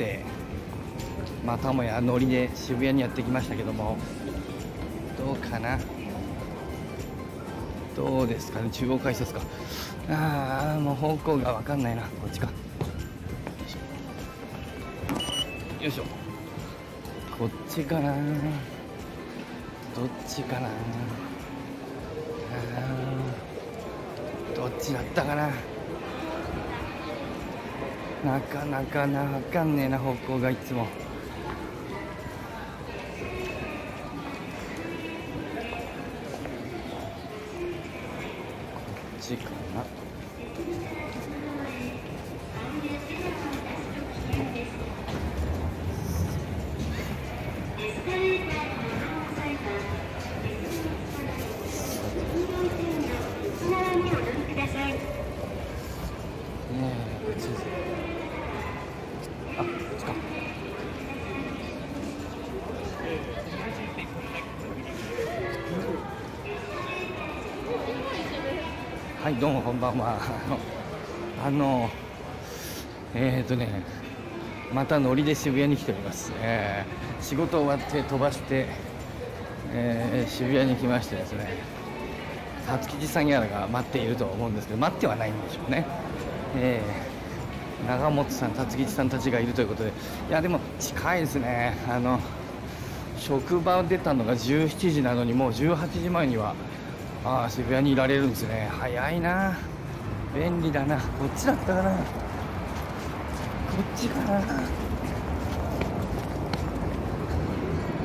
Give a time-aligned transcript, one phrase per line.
[0.00, 0.24] て
[1.44, 3.98] またもや乗りで渋谷にやってきましたけども
[5.18, 5.78] どうかな。
[7.94, 9.42] どうですかね中央改札か。
[10.08, 12.46] ああもう方向が分かんないなこっちか。
[12.46, 12.52] よ
[15.88, 16.04] いしょ。
[17.38, 18.14] こっちかな。
[18.14, 18.22] どっ
[20.26, 20.68] ちかな。
[20.68, 20.70] あ
[24.56, 25.50] どっちだったかな。
[28.22, 30.84] なかなかな分かんねえな方向がいつも。
[38.74, 39.99] こっちかな。
[69.22, 70.18] はいどうもこんばんは。
[71.44, 71.90] あの
[73.14, 73.68] えっ、ー、とね
[74.72, 78.64] また乗りで渋谷に来ております、えー仕事終わって飛ばして、
[79.74, 81.52] えー渋谷に来ましてですね
[82.66, 85.84] 辰吉さんやらが待っていると思うんですけど待ってはないんでしょうね、
[86.56, 89.90] えー長本さん辰吉さんたちがいるということで。
[90.30, 91.76] いやでも近いですね。
[91.88, 92.20] あの
[93.18, 96.54] 職場出たのが17時なのにもう18時前には
[97.22, 98.68] あー渋谷にいられるんですね。
[98.72, 99.58] 早いな。
[100.34, 100.96] 便利だな。
[100.96, 101.90] こっちだったかな。
[101.90, 101.96] こ
[103.82, 104.40] っちかな。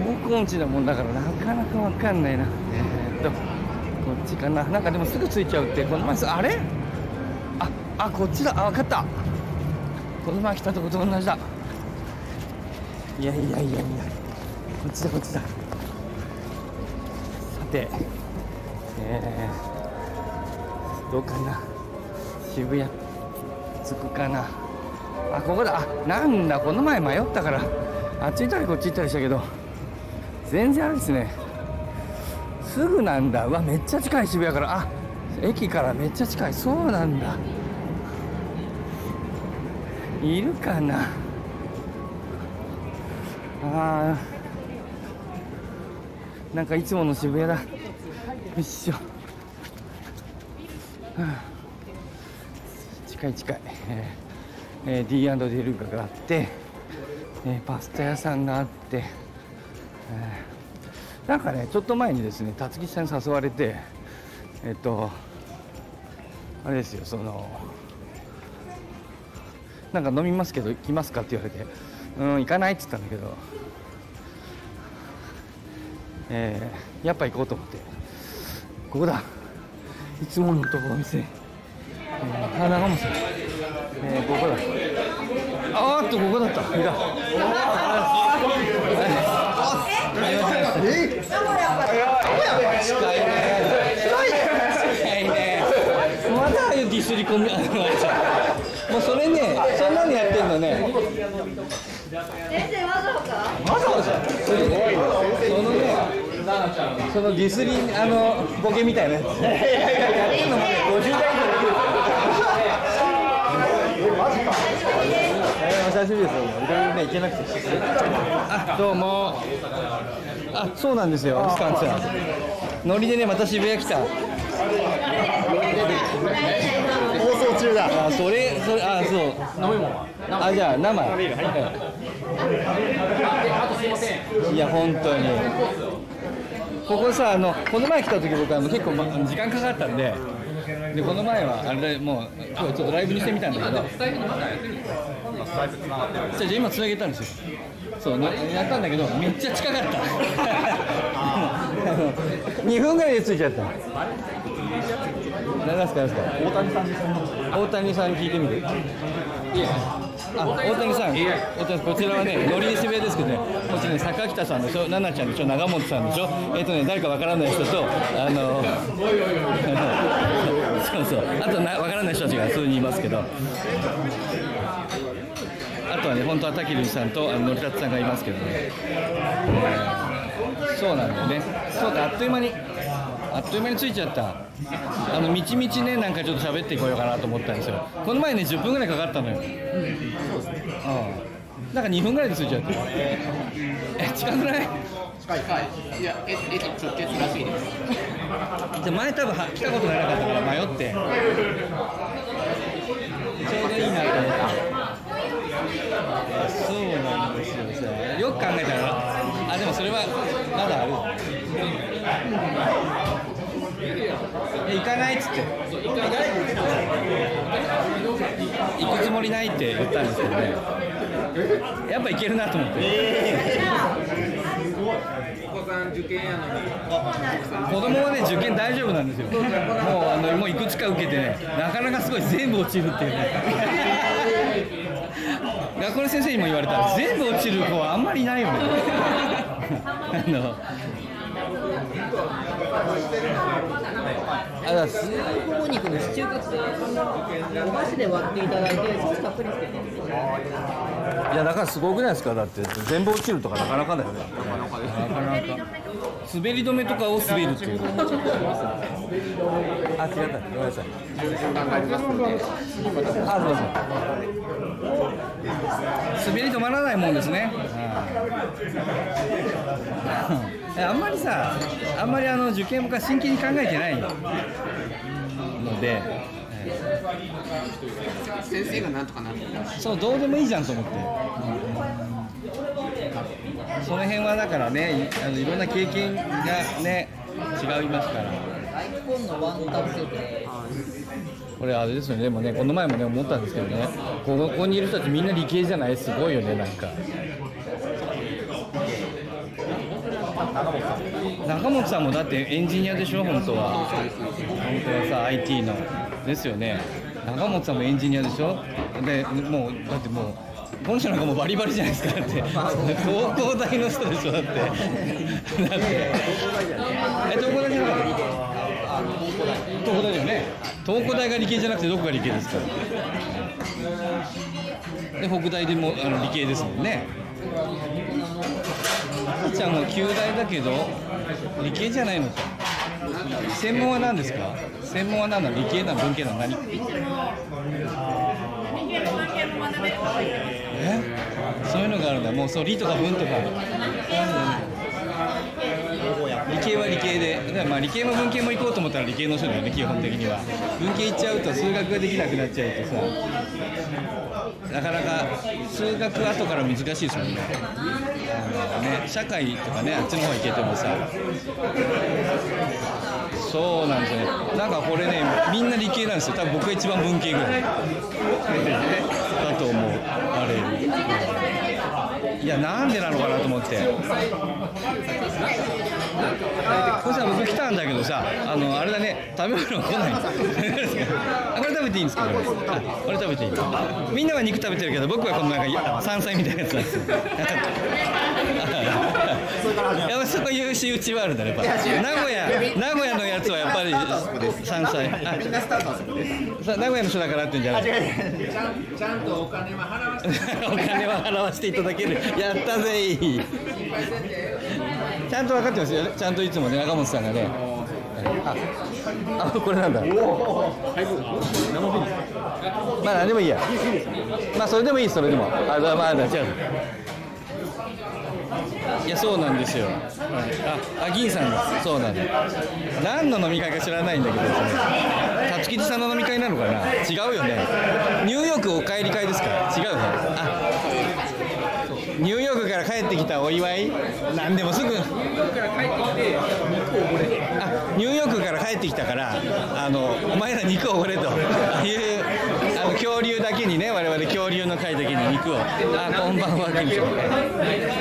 [0.03, 1.21] 方向音痴なもんだからな。
[1.21, 2.43] かなかわかんないな。
[2.73, 3.37] えー、っとこ
[4.23, 4.63] っちかな。
[4.65, 6.59] なんかでもすぐ着いちゃうってこの前あれ？
[7.59, 8.51] ああこっちだ。
[8.51, 9.05] あ分かった。
[10.25, 11.37] この前来たとこと同じだ。
[13.19, 13.79] いやいやいやいや。
[14.83, 15.39] こっちだこっちだ。
[15.39, 15.47] さ
[17.71, 17.87] て
[18.99, 21.59] えー、どうかな。
[22.53, 22.89] 渋谷
[23.83, 24.45] 着くかな。
[25.33, 25.79] あここだ。
[25.79, 26.59] あなんだ。
[26.59, 27.61] この前迷ったから。
[28.21, 29.41] あっち行ったりこっち行ったりしたけど。
[30.49, 31.33] 全然あれですね。
[32.63, 33.45] すぐなんだ。
[33.45, 34.79] うわめっちゃ近い渋谷から。
[34.79, 34.87] あ
[35.41, 36.53] 駅からめっちゃ近い。
[36.53, 37.35] そうなんだ。
[40.23, 41.07] いるかな。
[43.63, 44.34] あー。
[46.55, 47.55] なんかいつもの渋谷だ。
[47.55, 47.59] よ
[48.57, 48.99] いしょ、は
[51.19, 51.43] あ。
[53.05, 56.47] 近い近い、えーえー、D&D ルーカがあって、
[57.45, 59.03] えーパスタ屋さんがあって、
[60.13, 63.75] えーなんかねちょっと前にですね辰吉さんに誘われて
[64.63, 65.09] えっと
[66.63, 67.49] あれですよその
[69.91, 71.65] なんか飲みますけど行きますかって言われて
[72.19, 73.33] うん行かないって言ったんだけど
[76.29, 77.77] えーやっぱ行こうと思って。
[78.91, 79.21] ここだ。
[80.21, 84.53] いつものとこお店、えー、あ長本さん、えーここだ。
[85.77, 86.61] あーっとここだった。
[86.61, 86.91] いた。
[96.35, 97.65] まだああいうディスり込みあの
[98.91, 100.91] もうそれねそんなのやってんのね先
[102.71, 103.33] 生わざわざ
[103.73, 104.05] わざわざ
[104.45, 104.95] それね
[105.47, 105.84] そのね
[107.15, 109.59] そのディスりあのボケみたいなやついやっ
[110.31, 110.63] てんのも。
[110.63, 111.75] ね50代以上
[115.87, 116.43] お久しぶりですよ。
[116.43, 117.43] いろいろね、行けなくて。
[118.49, 119.41] あ、どうも。
[120.53, 121.49] あ、そうなんですよ。
[121.55, 122.01] スカンツさん。
[122.85, 123.95] ノリでね、また渋谷来た。
[123.95, 124.03] 放
[127.55, 129.17] 送中だあ、それ、それ、あ、そう。
[129.63, 131.01] 飲み物あ、じゃあ、生。
[134.53, 135.94] いや、本当に。
[136.87, 140.13] ここさ、あの、この前来た時、僕、あの、結構、ま、時間かかったんで。
[140.95, 142.27] で、この前は、あれで、もう、
[142.57, 143.71] 今日ちょっとライブにしてみたんだけど。
[146.37, 147.49] じゃあ今つなげたんですよ。
[147.99, 149.89] そうなやったんだけどめっちゃ近かった。
[152.63, 153.63] 2分ぐらいで着いちゃった。
[155.65, 157.57] 何ですか何ですか？
[157.57, 158.57] 大谷さんに聞いてみて。
[158.59, 158.67] いや。
[159.77, 160.04] あ
[160.35, 161.13] 大谷さん。
[161.13, 163.37] 大谷さんこちらはね乗り渋谷ですけどね。
[163.69, 164.85] こっちね坂北さんでしょ。
[164.85, 165.45] 奈々ちゃんでしょ。
[165.45, 166.29] 長本さんでしょ。
[166.55, 168.63] えっ、とね誰かわからない人とあの
[170.83, 171.23] そうそう。
[171.41, 173.23] あとなわからない人たちが数人いますけど。
[175.87, 179.35] あとはね、本当は滝龍さんとあののりたつさんがいますけどね、えー
[180.75, 181.41] そうなんだよね、
[181.71, 182.51] そうか、あっという間に、
[183.35, 184.45] あっという間に着いちゃった、
[185.13, 189.43] あの、みちみちね、なんかちょっと喋っていこうかなと思ったんですよ、この前ね、10分ぐらいかかったのよ、うん、
[191.73, 192.67] なんか2分ぐらいで着いちゃって
[193.97, 194.67] え近くない？
[195.19, 195.39] 近い。
[196.01, 197.65] いやえ駅直結らしいです。
[198.85, 200.93] で前多分は来たことがなかったから迷って。
[200.93, 201.01] ちょ
[203.65, 204.35] うどいいなと思って
[206.49, 207.85] そうなんですよさ
[208.19, 208.77] よく考えたら。
[209.51, 209.97] あでもそれは
[210.55, 210.91] まだある。
[211.97, 211.99] え
[214.73, 215.41] 行かないっつって。
[218.79, 219.75] 行くつもりないって。
[219.75, 220.53] 言ったんですけどね
[221.89, 222.79] やっぱ行けるなと思って、
[225.45, 226.69] お子さん受験やのに。
[227.73, 229.27] 子供はね受験大丈夫なんですよ。
[229.27, 233.27] もうあのもういくつか受けてねなかなかすごい全部落ちるっていうね。
[235.81, 238.59] 学校の先生にも言われた全部落ちる子はあんまりいないよね。
[239.85, 240.55] あ の
[244.67, 246.59] あだすもも肉のシチューカツお
[247.71, 249.73] 箸で割っていただいてソースたっぷりつけて。
[251.33, 252.33] いやだからすごくないですか？
[252.33, 254.19] だって全部落ちるとかなかなかだよね。
[254.21, 254.79] なかなか
[256.33, 257.81] 滑り止めとかを滑るっていう。
[257.81, 257.83] あ
[260.07, 260.39] 違った。
[260.39, 260.85] ごめんなさい。
[263.27, 263.61] あどうぞ
[266.27, 267.51] 滑り止まらないもんですね、
[270.77, 271.57] あんまりさ
[271.99, 274.09] あんまりあの受験僕は真剣に考えてないの？
[275.81, 276.01] で、
[278.43, 279.37] 先生がなんとかなる
[279.79, 280.91] そうどうでもいいじゃんと思って、
[283.83, 286.23] その辺はだからねいあのいろんな経験が
[286.81, 288.31] ね違いますから。
[288.75, 290.47] 大根のワンタンスープで。
[291.57, 292.23] これあれですよね。
[292.23, 293.87] でもねこの前もね思ったんですけどね。
[294.25, 295.95] ここここにいる人たちみんな理系じゃない？
[295.95, 296.91] すごいよねなんか
[300.55, 303.73] 中本さんもだってエンジニアでしょ本当は。
[303.73, 303.85] 本
[304.85, 305.75] 当はさ IT の。
[306.25, 306.79] ですよね。
[307.25, 308.63] 中本さんもエンジニアでしょ？
[309.05, 310.33] でもうだってもう
[310.85, 312.41] この人なんかもバリバリじゃないですかって。
[312.41, 312.55] 東
[313.35, 314.47] 工大の人でしょだって。
[314.49, 316.13] だって
[317.33, 318.05] 東工大じゃなかった
[319.83, 320.45] 東工大だよね。
[320.85, 322.55] 東工大が理系じゃなくてどこが理系ですか？
[325.19, 327.03] で北大でもあの理系ですもんね。
[328.37, 330.71] あーちゃんも旧大だけど
[331.63, 332.27] 理系じゃないの？
[332.29, 332.41] か
[333.55, 334.55] 専門は何ですか？
[334.83, 335.43] 専門は何？
[335.43, 336.53] なの理系なの文系なの何
[340.77, 341.01] え？
[341.63, 342.31] そういうのがあるんだ。
[342.31, 343.25] もうそう理とか文とか。
[343.25, 343.35] 理
[346.65, 347.65] 系は理系で。
[347.69, 350.39] まあ理系も文系も行こうと思ったら理系の人だよね基本的には。
[350.79, 352.95] 文系行っちゃうと数学ができなくなっちゃうとさ。
[354.73, 355.27] なかなか
[355.69, 357.35] 数学後から難しいですもんね。
[357.35, 357.39] ね
[359.07, 360.97] 社会とかねあっちの方行けてもさ。
[363.51, 364.25] そうなんですよね。
[364.57, 366.35] なんかこれねみんな理系なんですよ。
[366.35, 367.69] 多分僕が一番文系ぐらいだ
[369.57, 370.55] と思うあれ
[372.45, 373.77] いやなんでなのかなと思って。
[373.77, 373.99] こ
[377.09, 380.13] れさ僕来たんだけどさあのあれだね食べ物来ない。
[380.13, 380.17] あ
[381.57, 382.25] これ食べていいんですか？
[382.27, 383.51] これあこれ食べていい。
[384.11, 386.99] みんなは肉食べてるけど僕はこのなんか山菜みたいなやつなんです
[389.69, 391.63] よやっぱそういう仕打ちはあるんだねやっぱ。
[391.63, 391.71] 名
[392.21, 393.91] 古屋名古屋のやつはやっぱり
[394.63, 396.63] 山菜あみんなスタートはそこです。
[396.65, 397.83] さ名古屋の人だからってんじゃない？
[397.83, 397.95] ちゃん
[398.97, 402.13] ちゃんとお金は払わせてお金は払わせていただける。
[402.13, 403.17] やったぜ
[405.29, 407.47] ちゃんと分かってますよちゃんといつもね中本さんがね。
[408.45, 408.55] あ
[409.39, 410.01] あこれなんだ。
[413.03, 413.59] まあ何でもいいや。
[414.57, 415.47] まあそれでもいいそれでも。
[415.47, 416.21] あまあまあ違う
[419.05, 421.51] いやそうなんですよ、ああ銀さん。
[421.51, 422.29] ですそうなんです
[423.03, 424.45] 何の飲み会か知らないんだけど
[425.57, 426.81] 辰吉さんの飲み会なのかな？
[427.03, 427.59] 違うよね。
[428.25, 429.89] ニューヨークお帰り会ですか違うね。
[430.37, 430.71] あ。
[432.19, 433.91] ニューヨークから帰ってきたお祝い？
[434.35, 434.97] なんでもすぐ。
[434.97, 435.01] あ
[437.97, 439.35] ニューヨークから帰ってきたから
[439.75, 441.21] あのお前ら肉をおごれと。
[441.23, 441.85] いうあの
[443.15, 445.55] 恐竜だけにね我々恐竜の会だけに肉を。
[445.57, 445.63] あ
[446.21, 446.67] こんばんは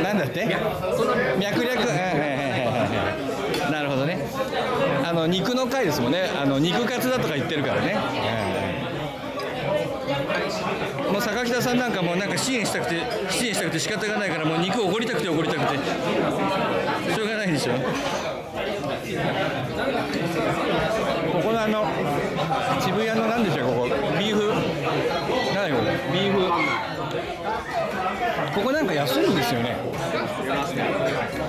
[0.02, 0.44] なんだって？
[1.38, 1.78] 脈略？
[3.70, 4.18] なるほどね。
[5.04, 6.28] あの肉の会ですもんね。
[6.36, 7.96] あの肉カツだとか言ってるからね、
[11.12, 15.78] もう坂北さんなんかもうなんか支援したくて支援したくて仕方がないからもう肉をおごりたくておごりたくて。
[17.14, 17.74] しょうがないでしょ。
[17.74, 17.78] こ
[21.40, 21.84] このあの
[22.80, 23.28] 渋谷の
[28.54, 29.76] ここなんか安いんですよね。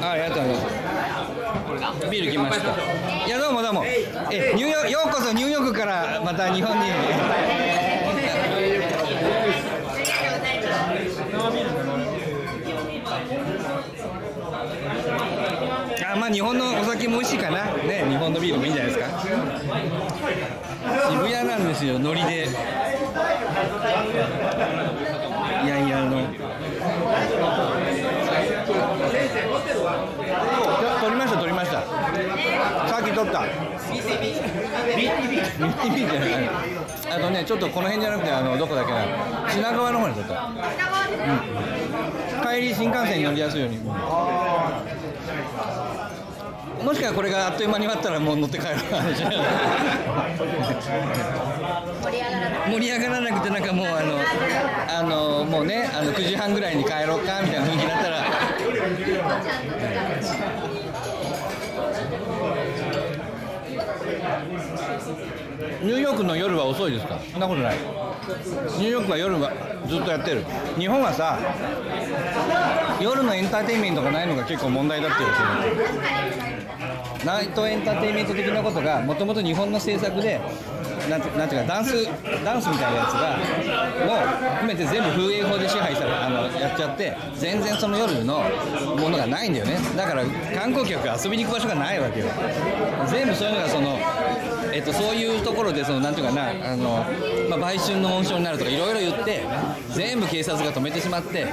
[0.01, 3.27] あありがとうございますビール来ました。
[3.27, 3.85] いやどうもどうも。
[4.31, 6.91] えニューヨようこそニューヨークからまた日本に。
[16.07, 17.65] あまあ日本のお酒も美味しいかな。
[17.65, 19.19] ね日本のビールもいいんじゃないですか。
[21.11, 22.47] 渋谷なんですよノリで。
[33.43, 36.29] ビビビじゃない。
[37.11, 39.05] あのねちょっとこの辺じゃなくてあのどこだっけな。
[39.49, 40.55] 品川の方に取った、うん、
[42.55, 43.77] 帰り新幹線に乗りやすいように、
[46.83, 49.37] もしかこれがあっという間に終わったらもう乗って帰るかもしれない
[52.71, 54.19] 盛り上がらなくてなんかもうあの
[54.99, 58.25] あのもうねあの9時半ぐらいに帰ろうかみたいな雰囲気になったら
[65.81, 67.19] ニューヨークの夜は遅いですか？
[67.31, 67.75] そんなことない。
[67.77, 69.51] ニューヨークは夜は
[69.87, 70.43] ずっとやってる。
[70.77, 71.39] 日本はさ
[72.99, 75.35] 夜のエンターテインメントがないのが結構問題だっていうこ
[77.21, 80.39] とナイトエンターテインメント的なことがもともと日本の政策で
[81.09, 82.05] なんてなんていうかダンス
[82.43, 83.37] ダンスみたいなやつが
[84.05, 84.17] もう
[84.57, 88.41] 含めて全部風営法で支配されあのやっちゃって全然その夜の
[88.97, 89.77] ものがないんだよね。
[89.95, 92.27] だから観光客が遊びに行く場所がないわけよ。
[93.07, 93.99] 全部そういうのがその
[94.75, 97.05] えっと、そういうところでそのなんていうかなあの、
[97.49, 99.45] まあ、売春の温床になるとかいろいろ言って
[99.93, 101.47] 全部警察が止めてしまって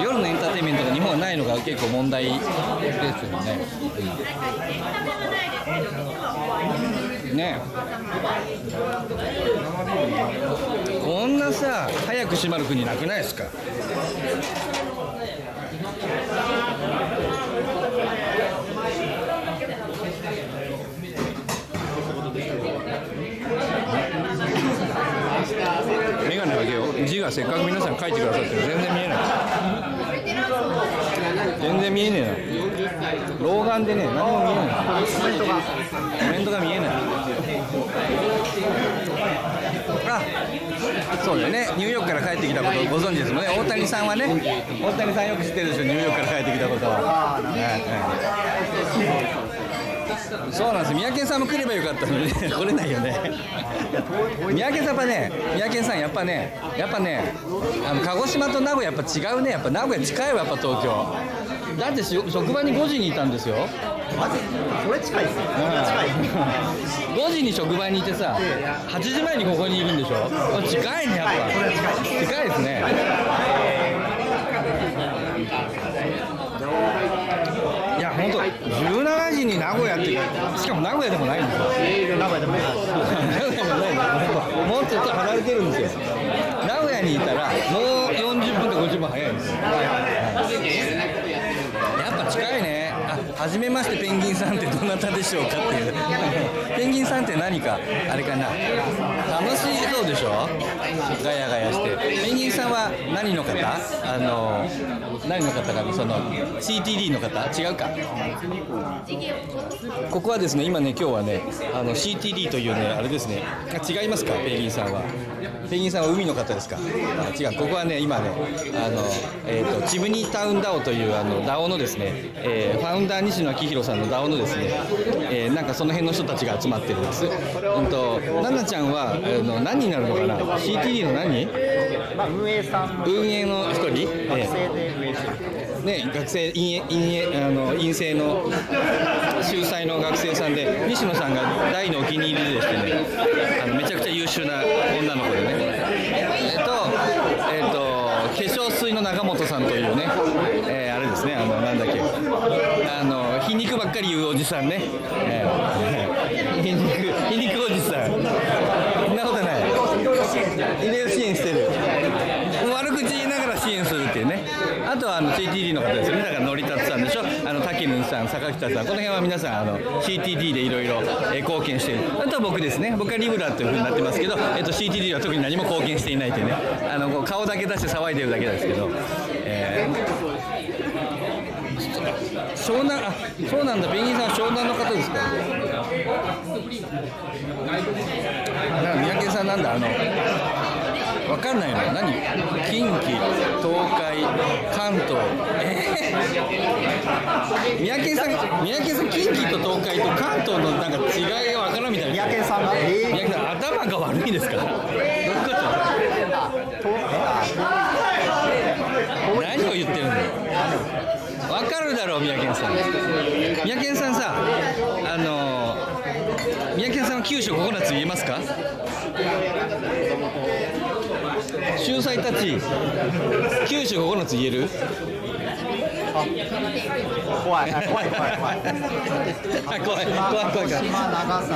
[0.00, 2.52] 夜のエンターテインメントが日本はないのが結構問題ですよ
[3.40, 3.58] ね。
[7.30, 7.58] うん、ね
[11.04, 13.44] こんなさ早く閉まる国なくないですか
[26.28, 29.18] 眼鏡あげよう字がせっかく皆さん書いてくださってる全然見えない。
[31.60, 32.22] 全然見えねえ
[33.40, 34.66] な老眼でね何も見えない。
[34.94, 36.90] コメントが見えない。
[41.10, 41.68] あそうだよね。
[41.76, 43.48] ニューヨークから帰ってきたことご存知ですもんね。
[43.58, 44.26] 大谷さんはね
[44.80, 46.86] 大谷さんよく知ってるでしょニューヨークから帰ってきたこと。
[46.86, 49.43] は、はいはい
[50.50, 50.94] そうなんです。
[50.94, 52.32] 三宅さんも来ればよかったのにね。
[52.32, 53.14] 来れないよね。
[54.52, 57.34] 三宅さんやっぱね三宅さんやっぱねやっぱね
[57.88, 59.50] あの鹿児島と名古屋やっぱ違うね。
[59.52, 61.16] やっぱ名古屋近いわやっぱ東京。
[61.78, 63.56] だってし職場に5時にいたんですよ。
[64.16, 64.38] マジ？
[64.86, 65.44] それ近いですね。
[67.16, 68.38] 5時に職場にいてさ
[68.88, 70.30] 8時前にここにいるんでしょ？
[70.62, 71.32] 近いねやっぱ。
[72.04, 72.84] 近いですね
[77.98, 78.38] いや本当
[79.44, 80.20] ついに名古屋っていう
[80.58, 83.94] しかも名古屋でもないんですよ名古屋でも名古屋でもない。
[84.66, 86.00] もうちょっと離れてるんですよ
[86.66, 89.56] 名古屋にいたらもう40分と50分早いんですよ。
[89.56, 89.70] や
[92.10, 92.62] っぱ近い
[93.44, 95.92] 初めましてペンギンさんってどなたでしょうかっていう。
[96.78, 97.74] ペンギンさんって何か
[98.10, 98.46] あれかな。
[98.48, 99.58] 楽し
[99.92, 100.48] そうでしょ？
[101.22, 102.24] ガヤガヤして。
[102.24, 103.52] ペンギンさんは何の方？
[104.02, 104.66] あの
[105.28, 107.44] 何の方かその CTD の方？
[107.60, 107.90] 違うか？
[110.10, 111.42] ここはですね今ね今日はね
[111.74, 113.42] あの CTD というねあれですね。
[113.44, 114.32] あ違いますか？
[114.32, 115.02] ペンギンさんは。
[115.68, 116.76] ペンギンさんは海の方ですか？
[116.76, 117.58] あ違う。
[117.58, 118.30] ここはね今ね
[118.74, 119.02] あの、
[119.46, 124.70] えーと、チムニータウンダオというあのダオのですね、えー、ファウンダー西野昭弘さんのダオのですね、
[125.30, 127.24] えー、なんかその辺の人たちが集まってるんです。
[127.24, 131.46] うんと奈々ちゃんはあの何になるのかな？CTD の何？
[132.16, 133.04] まあ運営さんの。
[133.06, 138.50] 運営の一人、学生で運営してるね、学生陰陰あの陰性の
[139.42, 143.06] 秀才の学生さんで西野さんが大のお気に入りでしてね
[143.62, 144.64] あのめちゃくちゃ優秀な
[144.98, 145.54] 女の子でね。
[145.54, 146.90] えっと
[147.52, 147.78] えっと
[148.34, 150.08] 化粧水の中本さんというね、
[150.66, 152.00] えー、あれですねあのなんだっけ。
[152.00, 154.80] あの皮肉ばっかり言うおじさんね、
[155.24, 156.82] えー、皮肉
[157.30, 158.10] 皮肉おじさん。
[158.10, 158.24] そん
[159.16, 159.62] なことない。
[159.62, 161.68] 医療支援してる
[162.72, 164.44] 悪口言いながら支援すっていうね。
[164.86, 166.22] あとはあの CTD の方ですよね。
[166.22, 167.22] だからのりたつさんでしょ。
[167.46, 168.86] あの滝野さん坂北さん。
[168.86, 171.00] この辺は皆さんあの CTD でいろいろ
[171.34, 172.00] 貢献している。
[172.20, 172.94] あとは僕ですね。
[172.98, 176.52] 僕はリブラというふうになってますけど、えっと、CTD は特に何も貢献していないというね。
[176.92, 178.90] あの顔だけ出して騒いでるだけですけど、
[179.44, 180.24] えー、
[182.54, 183.12] 湘南あ
[183.48, 183.88] そうなんだ。
[183.88, 185.16] ペンギンさん湘南の方ですか
[188.94, 189.74] 三宅さんなんだ。
[189.74, 189.86] あの
[191.28, 191.78] わかんないの。
[191.92, 192.12] 何？
[192.70, 193.16] 近畿
[193.60, 194.22] 東海
[194.74, 195.16] 関東。
[195.60, 198.28] えー、三宅さん
[198.64, 202.24] 三宅さん近畿と東海と関東のなんか違いがわからんみたいな。
[202.24, 202.78] 三宅さんがえ
[203.12, 204.56] 三宅さん頭が悪いですか？
[204.56, 205.54] どういうこと？
[209.42, 210.10] 何を言ってるの？
[211.52, 212.72] わかるだろろ宮健さん。
[213.64, 215.76] 宮健さんさあの
[216.76, 218.38] 宮健さんは九州ココナッツ言えますか？
[221.78, 222.58] 秀才たち
[223.68, 224.68] 九州ココナッツ言える？
[227.44, 227.72] 怖い。
[227.72, 228.56] 怖い怖い怖い。
[229.66, 230.52] あ怖い怖い怖い。
[230.52, 231.54] 怖い島長崎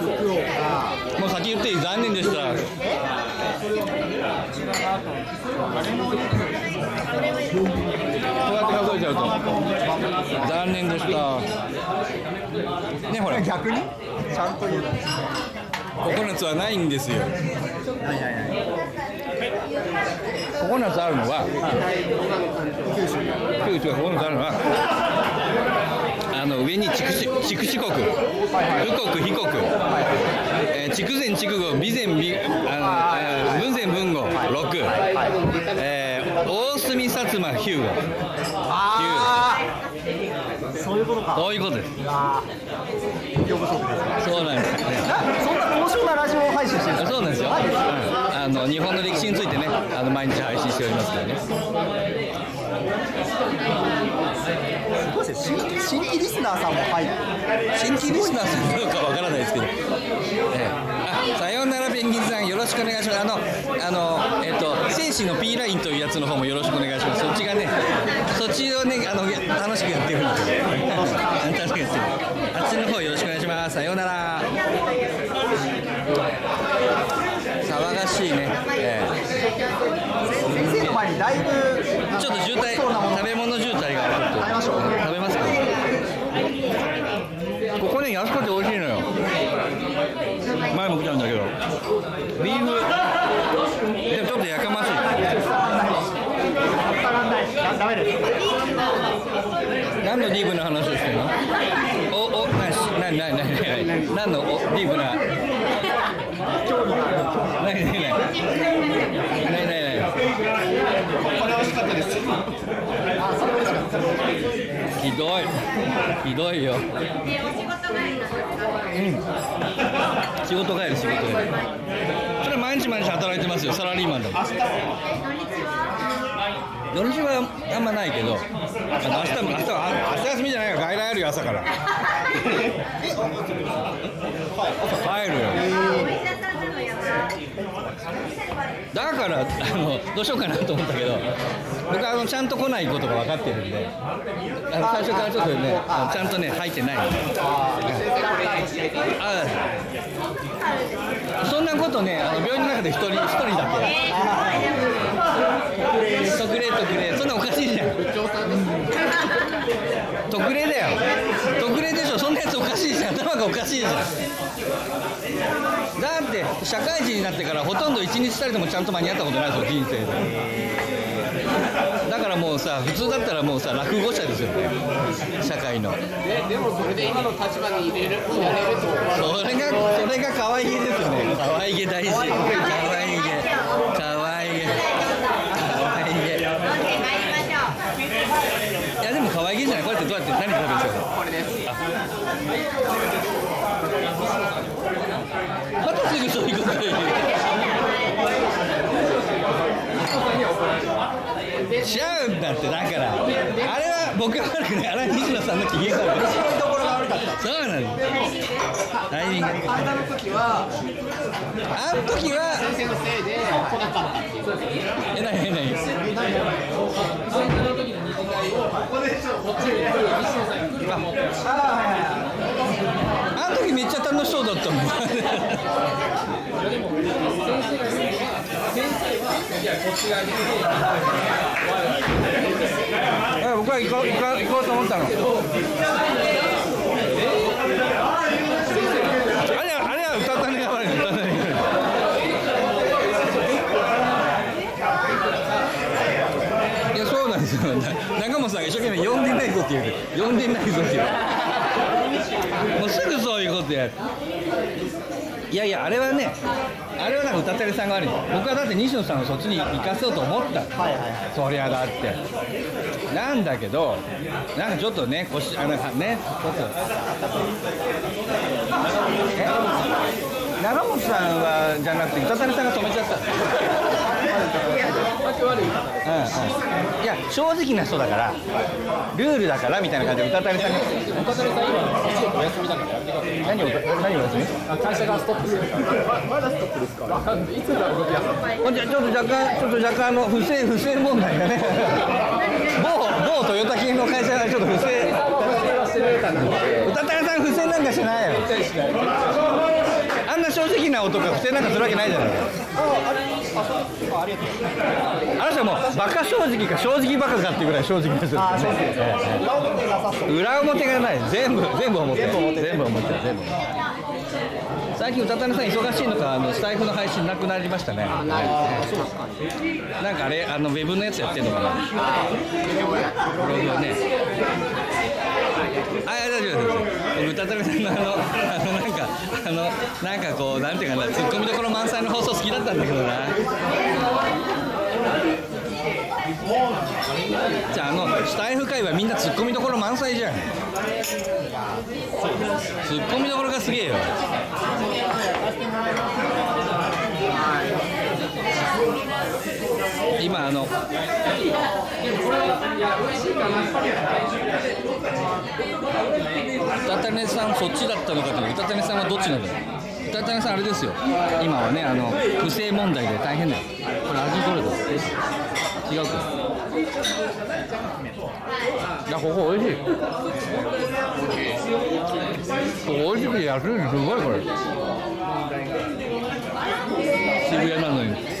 [0.00, 2.32] 福岡もう先言っていい残念でした。
[2.32, 2.36] こ
[8.50, 9.20] うやって数えちゃうと。
[10.48, 11.12] 残念でした。
[13.12, 13.40] ねほら。
[13.40, 13.80] 逆に？
[14.34, 14.82] ちゃんと言う
[15.96, 17.18] ココナッツはないんですよ。
[17.18, 17.28] ない
[18.20, 18.56] ないない
[20.60, 21.44] ココナッツあるのは
[22.96, 23.14] 九州
[23.64, 24.50] 九州がココナッツあるのは
[26.42, 28.02] あの上に筑紫筑紫国富
[29.12, 29.46] 国非国、
[30.74, 34.20] えー筑前筑後備前備あの、えー文前文後
[34.52, 34.76] 六、
[35.76, 37.82] えー大隅薩摩ヒュー。
[37.82, 37.88] ゴ
[40.78, 41.34] そういうことか。
[41.36, 41.90] そういうことです。
[41.96, 42.02] そ
[44.42, 44.86] うなんですね
[45.86, 47.54] なそんなラジオ配信してるそうなんですよ、うん
[48.46, 51.36] あの日本の歴史についてねあの毎日配信しておりますからね。
[51.36, 51.48] す
[55.12, 55.58] ごいですね。
[55.58, 57.12] 新新規リスナーさんも入って。
[57.78, 60.70] 新規リスナーさんどうかわからないですけど、ええ。
[60.70, 63.20] あさようならペンギンさんよろしくお願いします。
[63.20, 67.22] あのあのえっ、と戦士の P ラインというやつの方もよろしくお願いします。
[67.22, 67.68] そっちがね
[68.38, 70.36] そっちをねあの楽しくやってるんで。
[70.36, 70.56] すよ
[71.58, 72.02] 楽しくやってる。
[72.54, 73.74] あっちの方よろしくお願いします。
[73.74, 74.42] さようなら
[76.06, 76.14] 騒
[77.94, 78.48] がしいね、
[78.78, 79.50] え先
[80.72, 81.82] 生の前にだいぶえ
[82.20, 84.38] ちょっと渋滞食べ物渋滞がちょっと。
[84.38, 84.74] 食べましょう。
[84.80, 85.42] 食べますか
[87.80, 89.00] ここね安くて美味しいのよ。
[90.76, 91.40] 前も来たんだけど。
[92.42, 92.66] ビーフ。
[94.14, 94.92] でもちょっとやかましい。
[97.78, 98.18] ダメです
[100.04, 101.22] 何のディープな話をしてるの？
[102.12, 105.16] おおなしなになになになに何のおディープなな
[107.72, 108.04] になになにな
[109.60, 109.72] にな
[111.82, 114.02] にこれ美味しかったで
[114.92, 115.00] す。
[115.00, 115.42] ひどい。
[116.24, 116.74] ひどいよ。
[120.44, 121.48] 仕事帰り仕事帰り。
[122.44, 123.72] それ毎日毎日働いてますよ。
[123.72, 124.44] サラリーマンだもん。
[126.94, 128.36] 土日はあんまないけど。
[128.36, 130.78] あの明日も明日はあ明日休みじゃないよ。
[130.78, 131.62] 外来あるよ朝から。
[131.62, 131.68] 帰
[135.30, 135.46] るよ
[138.94, 139.44] だからあ
[139.76, 141.18] のどうしようかなと思ったけど
[141.92, 144.18] 僕はあのちゃんと来ないことが分かってるんであ
[144.78, 146.96] の最初からちょっとねあちゃんとね入ってない。
[146.96, 147.02] あ。
[151.50, 153.22] そんなことねあの病院の中で一人一人
[153.56, 153.86] だけ。
[156.38, 157.16] 特例特例。
[157.16, 157.88] そんなおかしいじゃん。
[160.30, 160.98] 特例だよ。
[163.36, 163.92] 頭がおかしいじゃん。
[163.94, 164.00] だ
[166.20, 170.06] って社会人になってからほとんど一日たりでもちゃんと間に合ったことないですよ人生で。
[172.10, 174.70] だからもうさ普通だったらもうさ落語者ですよね。
[175.42, 175.92] 社会の。
[175.92, 175.98] で
[176.48, 178.14] でもそれで今の立場に入れる。
[178.14, 178.20] や
[178.52, 178.82] れると
[179.38, 179.68] それが
[180.00, 181.36] それが可愛げですよね。
[181.36, 183.20] 可愛げ大事可愛げ可愛げ
[183.96, 184.66] 可愛げ
[189.00, 191.30] いやでも可愛げじゃないこうやってどうやって何食べるんですかこれ
[192.66, 193.30] です
[195.72, 196.96] またすぐそういうこと言う
[201.84, 206.04] しちゃうんだってだからあれは僕は悪くないあれは西野さんの機嫌が。
[206.04, 208.48] 悪いそうなんです
[209.10, 209.50] タイミングあ
[209.94, 215.74] の時はあの時は先生のせいで来なかったっていうえなになに
[221.46, 221.85] あの
[223.66, 224.84] 時めっちゃ楽しそうだったもん。
[233.56, 235.16] 僕は行こう行こう行こうと思ったのあれ
[239.72, 241.28] はあれは歌ったねが悪い歌ったねが
[242.92, 242.96] 悪
[246.94, 247.62] いいやそうなんですよ
[248.20, 249.82] 中本さんが一生懸命呼んでないぞって言
[250.20, 251.06] う呼んでないぞって言う
[252.80, 253.86] もうすぐそういうことや。
[253.86, 253.92] る
[255.50, 256.34] いやいやあれはね
[256.98, 258.08] あれはなんか歌ったりさんが悪い。
[258.08, 260.60] 僕はだって西野さんをそっちに行かそうと思った。
[260.60, 262.16] はいはいはいそりゃだって。
[263.14, 263.96] なんだけど
[264.58, 266.62] なんかちょっとね腰あなんかねちょっと。
[269.38, 270.35] え
[270.66, 273.14] 長本さんはじゃなくて歌谷さんが止めちゃった
[275.46, 278.32] うんうん、いや正直な人だから
[279.16, 280.78] ルールだからみたいな感じで歌谷さんが
[281.22, 283.68] 岡谷さん今お仕事お休みだからやめてください何を
[284.02, 285.70] 何を休みあ会社がストップしてる
[286.26, 291.62] まだストップですかかんないいつから動きやすいほんじゃちょっと若干ちょっと若干の不正不正問題がね
[292.82, 295.14] 某某トヨタ系の会社がちょっと不正
[296.90, 298.40] 歌谷さん不正なんかしないよ
[300.88, 302.28] んな男が不正なんかするわけないじゃない
[305.38, 308.46] あの人はもうバカ正直か正直バカかっていうぐらい正直ですよね
[310.30, 313.42] 裏表がない全部全部表全部表全部表全部
[314.96, 318.28] 最近歌谷さん忙しいのかあのスタイフの配信なくなりましたねなん
[320.16, 321.70] かあれあのウェブのやつやってんのかな
[323.46, 323.94] ブログはね
[326.04, 326.60] あ大丈夫
[327.20, 329.08] です歌谷さんのあのあのなんか
[329.46, 329.64] あの
[330.02, 333.26] なんかこうなんていうかなツッコミどころ満載の放送好きだったんだけどな。
[337.74, 340.34] じゃああのスタイフ界はみんなツッコミどころ満載じゃん。
[340.34, 340.38] ツ
[342.94, 343.94] ッコミどころがすげえよ。
[350.20, 350.66] 今あの
[356.86, 359.58] 歌谷さんそっちだったのかという歌谷さんはどっちなんだろう
[360.08, 360.92] 歌谷さんあれですよ。
[361.42, 363.62] 今はねあの不正問題で大変だよ。
[364.06, 364.68] これ味どれだ？
[365.92, 366.10] 違うか。
[369.06, 369.76] いやここ美味しい。
[369.76, 369.82] こ
[372.86, 374.34] こ美味しくて安いすごいこれ。
[377.48, 378.35] 渋谷なのに。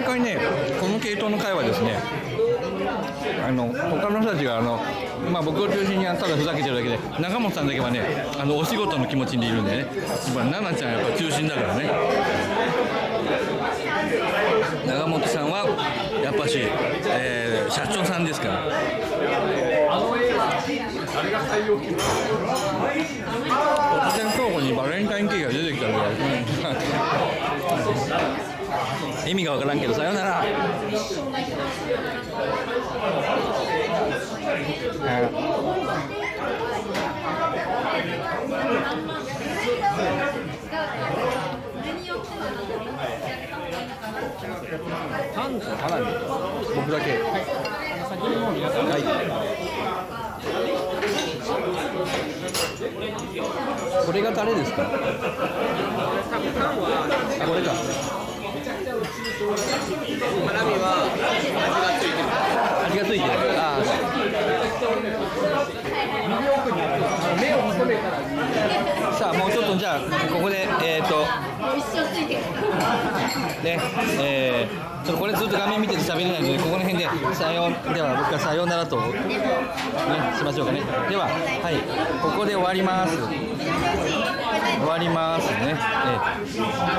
[0.00, 0.38] 毎回ね
[0.80, 1.98] この系統の会はですね。
[3.46, 4.80] あの他の人たちがあの、
[5.30, 9.78] まあ、僕を中心にただふざけてるだけで中本さんだけはねあのお仕事の気持ちでいるんでね。
[9.78, 9.94] やっぱ
[10.44, 11.90] 奈々ちゃんやっぱ中心だからね。
[14.86, 15.66] 長本さんは
[16.24, 16.58] やっぱし、
[17.08, 18.64] えー社長さんですから。
[24.00, 26.16] 突然倉庫にバレンタインケーキが出てきたぐらい
[29.26, 30.44] 意味がわからんけどさよなら。
[44.70, 46.04] かなり
[46.74, 47.10] 僕だけ。
[47.12, 49.00] はい
[54.06, 54.82] これがタレですか？
[54.82, 54.86] あ
[57.46, 57.72] これか
[60.60, 61.16] 花見は味
[61.88, 62.20] がついて。
[62.20, 62.28] る
[62.86, 63.24] 味がついてる
[63.58, 63.84] ああ
[69.18, 71.20] さあもうちょっとじゃあここでえっ、と
[73.62, 73.78] ね
[74.20, 79.00] えーちょっとこれずっと画面見てて喋れないのでここの辺でさようでは僕はさようならと。
[79.00, 79.12] ね。
[80.36, 81.76] しましょうかねでははい
[82.22, 83.16] ここで終わります。
[83.16, 86.50] 終わりますね、えー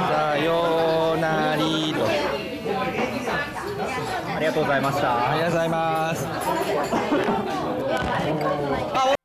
[0.08, 2.31] さようなりと。
[4.42, 5.32] ありがとうございました。
[5.34, 6.16] ありがとうございま
[9.16, 9.21] す。